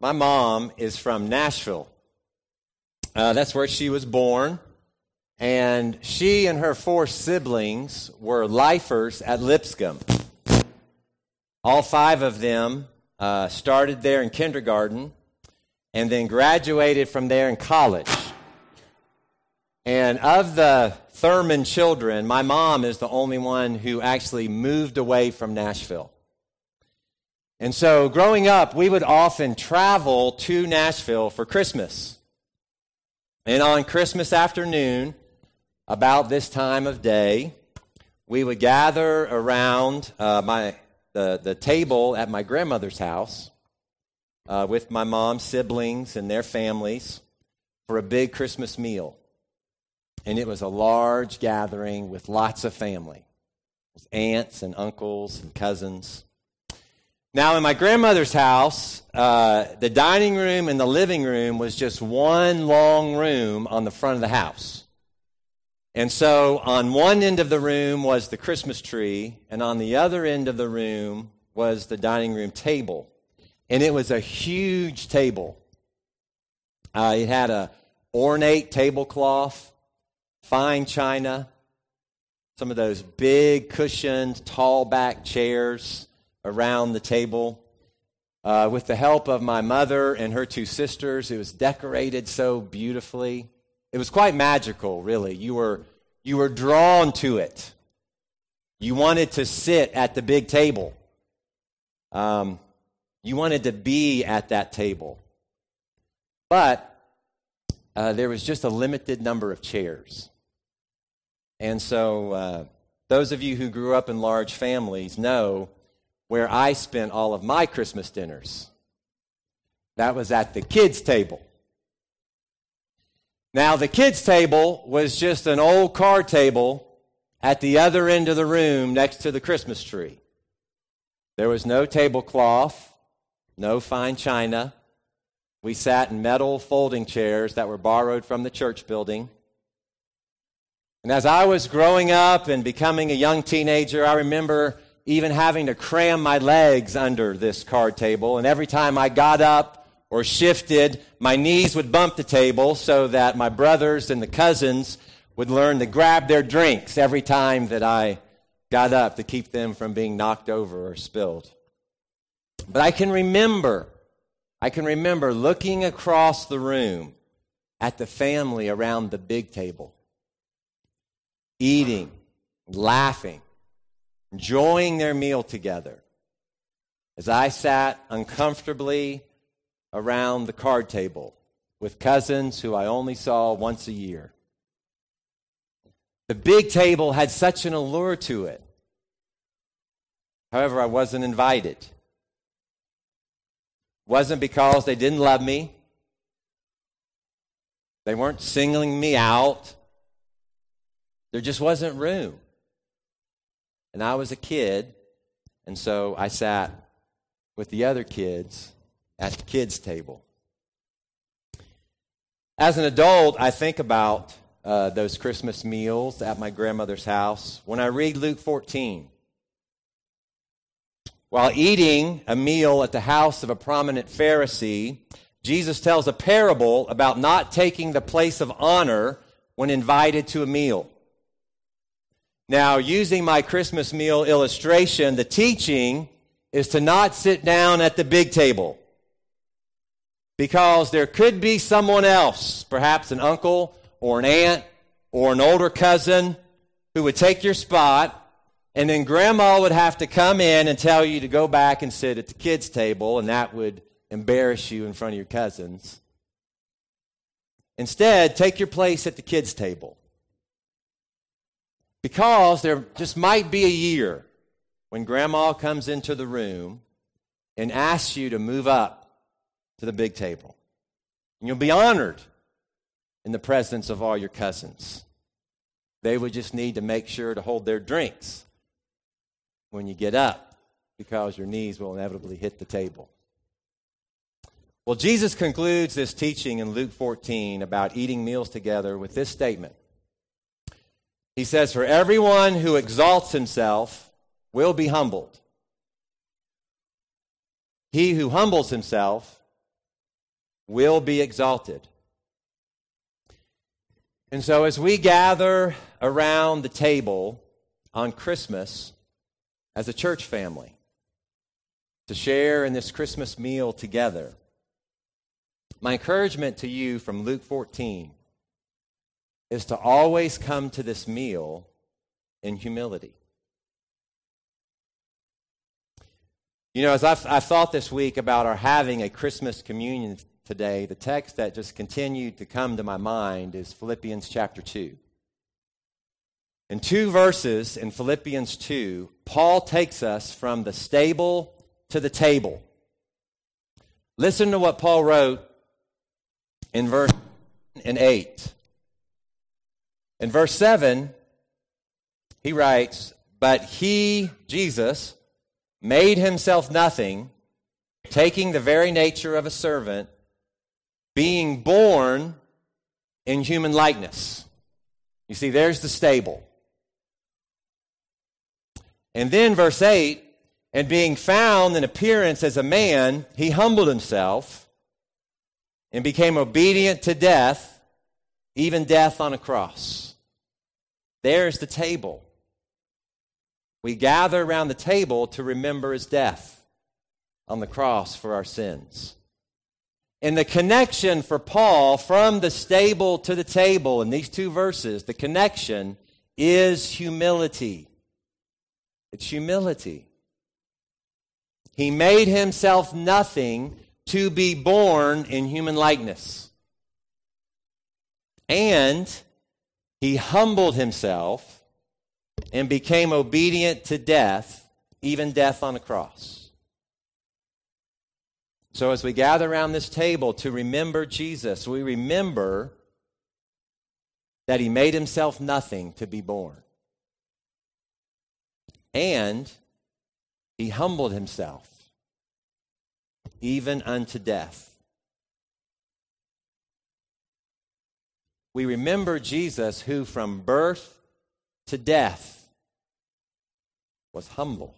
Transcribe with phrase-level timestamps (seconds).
[0.00, 1.86] my mom is from Nashville.
[3.14, 4.58] Uh, that's where she was born.
[5.38, 9.98] And she and her four siblings were lifers at Lipscomb.
[11.62, 12.86] All five of them
[13.18, 15.12] uh, started there in kindergarten
[15.92, 18.10] and then graduated from there in college.
[19.84, 25.30] And of the Thurman children, my mom is the only one who actually moved away
[25.30, 26.10] from Nashville.
[27.62, 32.18] And so growing up, we would often travel to Nashville for Christmas.
[33.44, 35.14] And on Christmas afternoon,
[35.86, 37.52] about this time of day,
[38.26, 40.74] we would gather around uh, my,
[41.12, 43.50] the, the table at my grandmother's house
[44.48, 47.20] uh, with my mom's siblings and their families
[47.88, 49.18] for a big Christmas meal.
[50.24, 53.24] And it was a large gathering with lots of family,
[54.12, 56.24] aunts and uncles and cousins.
[57.32, 62.02] Now, in my grandmother's house, uh, the dining room and the living room was just
[62.02, 64.84] one long room on the front of the house.
[65.94, 69.94] And so, on one end of the room was the Christmas tree, and on the
[69.94, 73.08] other end of the room was the dining room table.
[73.68, 75.56] And it was a huge table.
[76.92, 77.70] Uh, it had a
[78.12, 79.72] ornate tablecloth,
[80.42, 81.48] fine china,
[82.58, 86.08] some of those big cushioned, tall back chairs
[86.44, 87.62] around the table.
[88.42, 92.60] Uh, with the help of my mother and her two sisters, it was decorated so
[92.60, 93.48] beautifully.
[93.92, 95.34] It was quite magical, really.
[95.34, 95.82] You were,
[96.22, 97.74] you were drawn to it.
[98.78, 100.94] You wanted to sit at the big table.
[102.12, 102.58] Um,
[103.22, 105.18] you wanted to be at that table.
[106.48, 106.86] But
[107.94, 110.30] uh, there was just a limited number of chairs.
[111.58, 112.64] And so, uh,
[113.08, 115.68] those of you who grew up in large families know
[116.30, 118.68] where I spent all of my Christmas dinners.
[119.96, 121.44] That was at the kids' table.
[123.52, 126.86] Now, the kids' table was just an old card table
[127.42, 130.20] at the other end of the room next to the Christmas tree.
[131.36, 132.94] There was no tablecloth,
[133.56, 134.72] no fine china.
[135.62, 139.28] We sat in metal folding chairs that were borrowed from the church building.
[141.02, 145.66] And as I was growing up and becoming a young teenager, I remember even having
[145.66, 148.38] to cram my legs under this card table.
[148.38, 153.08] And every time I got up or shifted, my knees would bump the table so
[153.08, 154.98] that my brothers and the cousins
[155.36, 158.18] would learn to grab their drinks every time that I
[158.70, 161.50] got up to keep them from being knocked over or spilled.
[162.68, 163.88] But I can remember,
[164.60, 167.14] I can remember looking across the room
[167.80, 169.94] at the family around the big table,
[171.58, 172.10] eating,
[172.68, 173.40] laughing,
[174.32, 176.02] enjoying their meal together.
[177.16, 179.22] As I sat uncomfortably
[179.92, 181.34] around the card table
[181.80, 184.32] with cousins who I only saw once a year.
[186.28, 188.62] The big table had such an allure to it.
[190.52, 191.76] However, I wasn't invited.
[191.76, 191.88] It
[194.06, 195.72] wasn't because they didn't love me.
[198.06, 199.74] They weren't singling me out.
[201.32, 202.38] There just wasn't room.
[203.92, 204.94] And I was a kid,
[205.66, 206.70] and so I sat
[207.56, 208.72] with the other kids
[209.18, 210.24] at the kids' table.
[212.56, 214.34] As an adult, I think about
[214.64, 219.08] uh, those Christmas meals at my grandmother's house when I read Luke 14.
[221.30, 224.98] While eating a meal at the house of a prominent Pharisee,
[225.42, 229.18] Jesus tells a parable about not taking the place of honor
[229.54, 230.90] when invited to a meal.
[232.50, 236.08] Now, using my Christmas meal illustration, the teaching
[236.52, 238.76] is to not sit down at the big table
[240.36, 244.64] because there could be someone else, perhaps an uncle or an aunt
[245.12, 246.36] or an older cousin,
[246.96, 248.20] who would take your spot,
[248.74, 251.92] and then grandma would have to come in and tell you to go back and
[251.92, 253.80] sit at the kids' table, and that would
[254.10, 256.00] embarrass you in front of your cousins.
[257.78, 259.96] Instead, take your place at the kids' table.
[262.02, 264.24] Because there just might be a year
[264.88, 266.80] when grandma comes into the room
[267.56, 269.20] and asks you to move up
[269.78, 270.56] to the big table.
[271.40, 272.20] And you'll be honored
[273.24, 275.04] in the presence of all your cousins.
[276.02, 278.46] They would just need to make sure to hold their drinks
[279.70, 280.54] when you get up
[280.96, 283.10] because your knees will inevitably hit the table.
[284.86, 289.74] Well, Jesus concludes this teaching in Luke 14 about eating meals together with this statement
[291.40, 294.12] he says, For everyone who exalts himself
[294.52, 295.40] will be humbled.
[297.92, 299.40] He who humbles himself
[300.68, 301.80] will be exalted.
[304.30, 307.42] And so, as we gather around the table
[307.94, 308.92] on Christmas
[309.74, 310.74] as a church family
[312.08, 314.34] to share in this Christmas meal together,
[315.80, 318.10] my encouragement to you from Luke 14
[319.50, 321.66] is to always come to this meal
[322.42, 323.14] in humility.
[326.72, 330.94] You know, as i thought this week about our having a Christmas communion today, the
[330.94, 334.96] text that just continued to come to my mind is Philippians chapter 2.
[336.68, 341.52] In two verses in Philippians 2, Paul takes us from the stable
[341.88, 342.62] to the table.
[344.16, 345.40] Listen to what Paul wrote
[346.72, 347.10] in verse
[347.84, 348.54] in 8.
[350.20, 351.10] In verse 7,
[352.42, 355.14] he writes, But he, Jesus,
[355.82, 357.30] made himself nothing,
[358.10, 360.08] taking the very nature of a servant,
[361.14, 362.34] being born
[363.26, 364.44] in human likeness.
[365.28, 366.42] You see, there's the stable.
[369.14, 370.22] And then verse 8,
[370.72, 374.68] and being found in appearance as a man, he humbled himself
[375.92, 377.80] and became obedient to death,
[378.54, 380.09] even death on a cross.
[381.22, 382.24] There's the table.
[383.82, 386.62] We gather around the table to remember his death
[387.48, 389.16] on the cross for our sins.
[390.22, 395.04] And the connection for Paul from the stable to the table in these two verses,
[395.04, 395.96] the connection
[396.36, 397.88] is humility.
[399.12, 400.06] It's humility.
[401.74, 403.76] He made himself nothing
[404.06, 406.50] to be born in human likeness.
[408.48, 409.10] And
[410.00, 411.62] he humbled himself
[412.52, 414.68] and became obedient to death,
[415.02, 416.50] even death on a cross.
[418.72, 422.72] So, as we gather around this table to remember Jesus, we remember
[424.46, 426.56] that he made himself nothing to be born.
[428.94, 429.50] And
[430.56, 431.68] he humbled himself,
[433.40, 434.69] even unto death.
[438.52, 440.96] We remember Jesus who from birth
[441.68, 442.48] to death
[444.12, 444.74] was humble.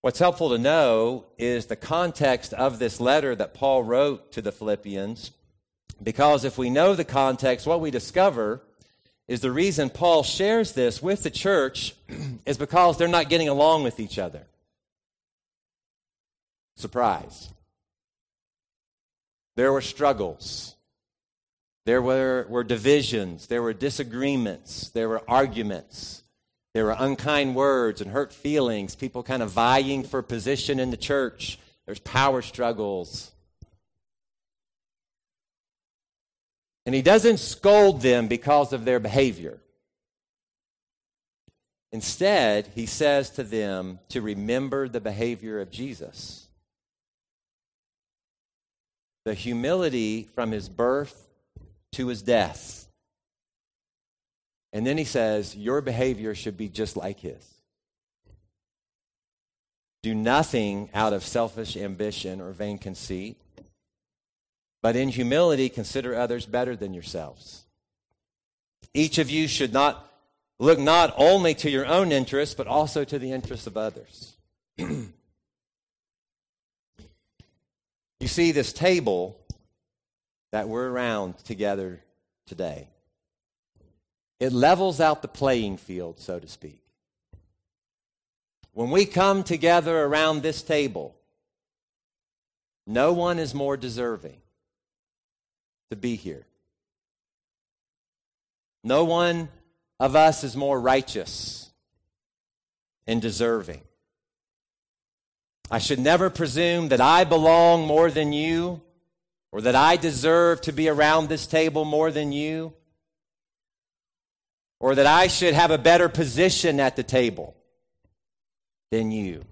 [0.00, 4.50] What's helpful to know is the context of this letter that Paul wrote to the
[4.50, 5.30] Philippians,
[6.02, 8.60] because if we know the context, what we discover
[9.28, 11.94] is the reason Paul shares this with the church
[12.46, 14.42] is because they're not getting along with each other.
[16.76, 17.50] Surprise.
[19.56, 20.76] There were struggles.
[21.84, 26.22] There were, were divisions, there were disagreements, there were arguments,
[26.74, 30.96] there were unkind words and hurt feelings, people kind of vying for position in the
[30.96, 31.58] church.
[31.86, 33.32] There's power struggles.
[36.86, 39.58] And he doesn't scold them because of their behavior.
[41.90, 46.46] Instead, he says to them to remember the behavior of Jesus.
[49.24, 51.28] The humility from his birth
[51.92, 52.88] to his death.
[54.72, 57.46] And then he says, Your behavior should be just like his.
[60.02, 63.36] Do nothing out of selfish ambition or vain conceit,
[64.82, 67.62] but in humility consider others better than yourselves.
[68.94, 70.10] Each of you should not
[70.58, 74.34] look not only to your own interests, but also to the interests of others.
[78.22, 79.36] you see, this table
[80.52, 82.00] that we're around together
[82.46, 82.88] today.
[84.38, 86.80] It levels out the playing field, so to speak.
[88.72, 91.16] When we come together around this table,
[92.86, 94.40] no one is more deserving
[95.90, 96.46] to be here.
[98.84, 99.48] No one
[99.98, 101.70] of us is more righteous
[103.06, 103.82] and deserving.
[105.72, 108.82] I should never presume that I belong more than you
[109.52, 112.72] or that I deserve to be around this table more than you,
[114.80, 117.54] or that I should have a better position at the table
[118.90, 119.44] than you.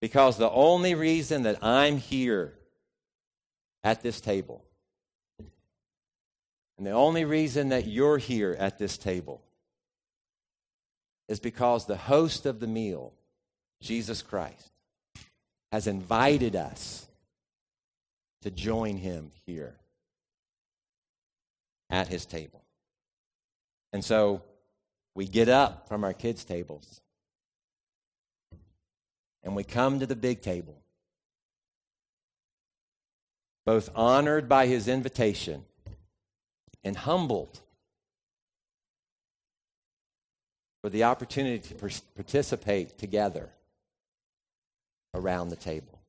[0.00, 2.54] Because the only reason that I'm here
[3.84, 4.64] at this table,
[6.78, 9.42] and the only reason that you're here at this table,
[11.28, 13.12] is because the host of the meal,
[13.80, 14.70] Jesus Christ,
[15.72, 17.06] has invited us
[18.42, 19.74] to join him here
[21.90, 22.62] at his table.
[23.92, 24.42] And so
[25.14, 27.00] we get up from our kids' tables
[29.42, 30.76] and we come to the big table,
[33.64, 35.64] both honored by his invitation
[36.84, 37.60] and humbled
[40.82, 41.74] for the opportunity to
[42.14, 43.50] participate together
[45.18, 46.00] around the table.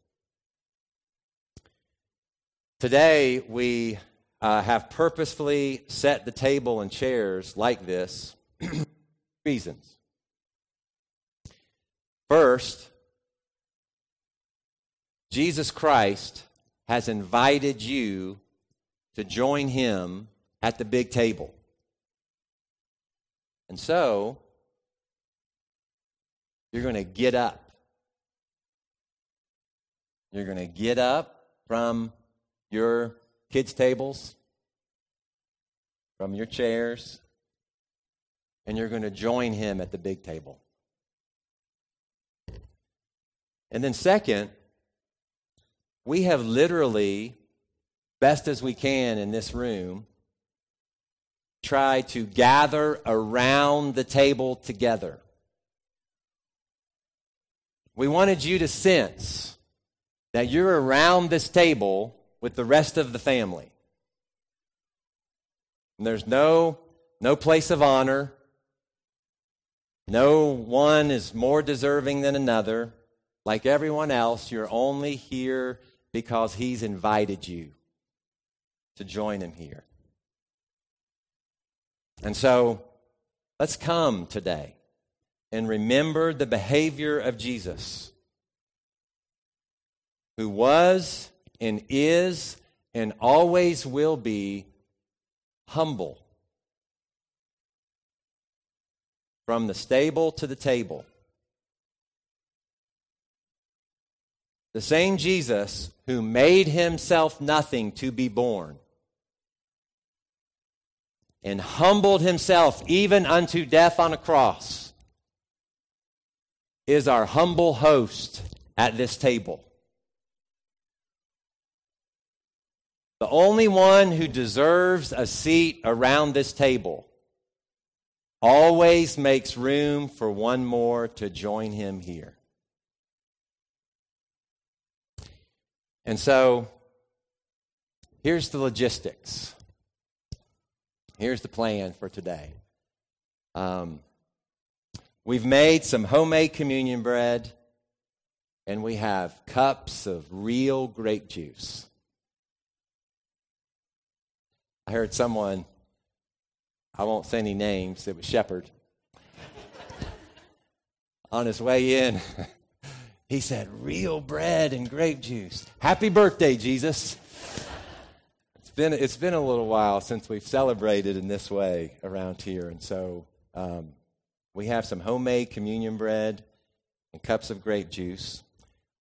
[2.79, 3.99] Today, we
[4.41, 8.35] uh, have purposefully set the table and chairs like this
[9.45, 9.97] reasons.
[12.29, 12.89] First,
[15.31, 16.43] Jesus Christ
[16.87, 18.39] has invited you
[19.15, 20.27] to join him
[20.61, 21.53] at the big table.
[23.67, 24.37] And so,
[26.71, 27.68] you're going to get up.
[30.31, 32.13] You're going to get up from
[32.69, 33.15] your
[33.51, 34.35] kids' tables,
[36.17, 37.19] from your chairs,
[38.65, 40.59] and you're going to join him at the big table.
[43.71, 44.49] And then, second,
[46.05, 47.35] we have literally,
[48.19, 50.05] best as we can in this room,
[51.61, 55.19] tried to gather around the table together.
[57.95, 59.57] We wanted you to sense
[60.33, 63.71] that you're around this table with the rest of the family.
[65.97, 66.77] And there's no,
[67.19, 68.33] no place of honor.
[70.07, 72.93] No one is more deserving than another.
[73.45, 75.79] Like everyone else, you're only here
[76.13, 77.71] because He's invited you
[78.95, 79.83] to join Him here.
[82.23, 82.81] And so,
[83.59, 84.75] let's come today
[85.51, 88.11] and remember the behavior of Jesus,
[90.39, 91.29] who was
[91.59, 92.55] and is
[92.93, 94.65] and always will be
[95.67, 96.17] humble.
[99.45, 101.05] From the stable to the table.
[104.71, 108.79] The same Jesus who made himself nothing to be born
[111.43, 114.93] and humbled himself even unto death on a cross
[116.87, 118.41] is our humble host
[118.77, 119.65] at this table.
[123.19, 127.05] The only one who deserves a seat around this table
[128.41, 132.37] always makes room for one more to join him here.
[136.05, 136.69] And so,
[138.23, 139.53] here's the logistics.
[141.17, 142.53] Here's the plan for today.
[143.53, 143.99] Um,
[145.25, 147.51] we've made some homemade communion bread,
[148.65, 151.88] and we have cups of real grape juice.
[154.89, 155.65] I heard someone,
[156.97, 158.67] I won't say any names, it was Shepherd.
[161.31, 162.19] On his way in,
[163.29, 165.67] he said, Real bread and grape juice.
[165.77, 167.17] Happy birthday, Jesus.
[168.57, 172.67] It's been, it's been a little while since we've celebrated in this way around here.
[172.67, 173.89] And so um,
[174.55, 176.41] we have some homemade communion bread
[177.13, 178.43] and cups of grape juice.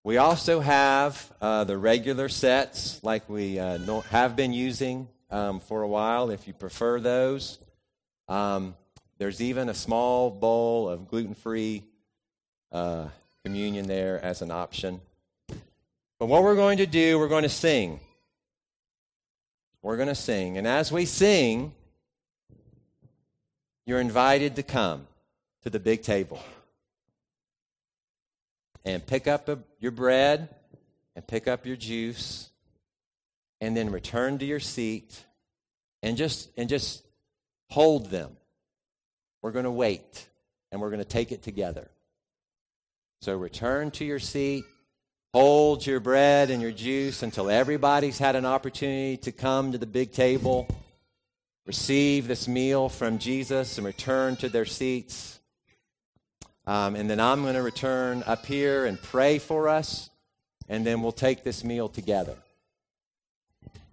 [0.05, 3.79] We also have uh, the regular sets like we uh,
[4.11, 7.59] have been using um, for a while if you prefer those.
[8.29, 8.75] Um,
[9.19, 11.85] there's even a small bowl of gluten free
[12.71, 13.07] uh,
[13.45, 15.01] communion there as an option.
[16.19, 18.01] But what we're going to do, we're going to sing.
[19.83, 20.59] We're going to sing.
[20.59, 21.73] And as we sing,
[23.87, 25.07] you're invited to come
[25.63, 26.43] to the big table
[28.85, 30.49] and pick up a, your bread
[31.15, 32.51] and pick up your juice
[33.61, 35.25] and then return to your seat
[36.03, 37.05] and just and just
[37.71, 38.37] hold them.
[39.43, 40.29] We're going to wait
[40.71, 41.91] and we're going to take it together.
[43.21, 44.65] So return to your seat,
[45.33, 49.87] hold your bread and your juice until everybody's had an opportunity to come to the
[49.87, 50.69] big table,
[51.67, 55.41] receive this meal from Jesus, and return to their seats.
[56.67, 60.11] Um, and then I'm going to return up here and pray for us,
[60.69, 62.37] and then we'll take this meal together.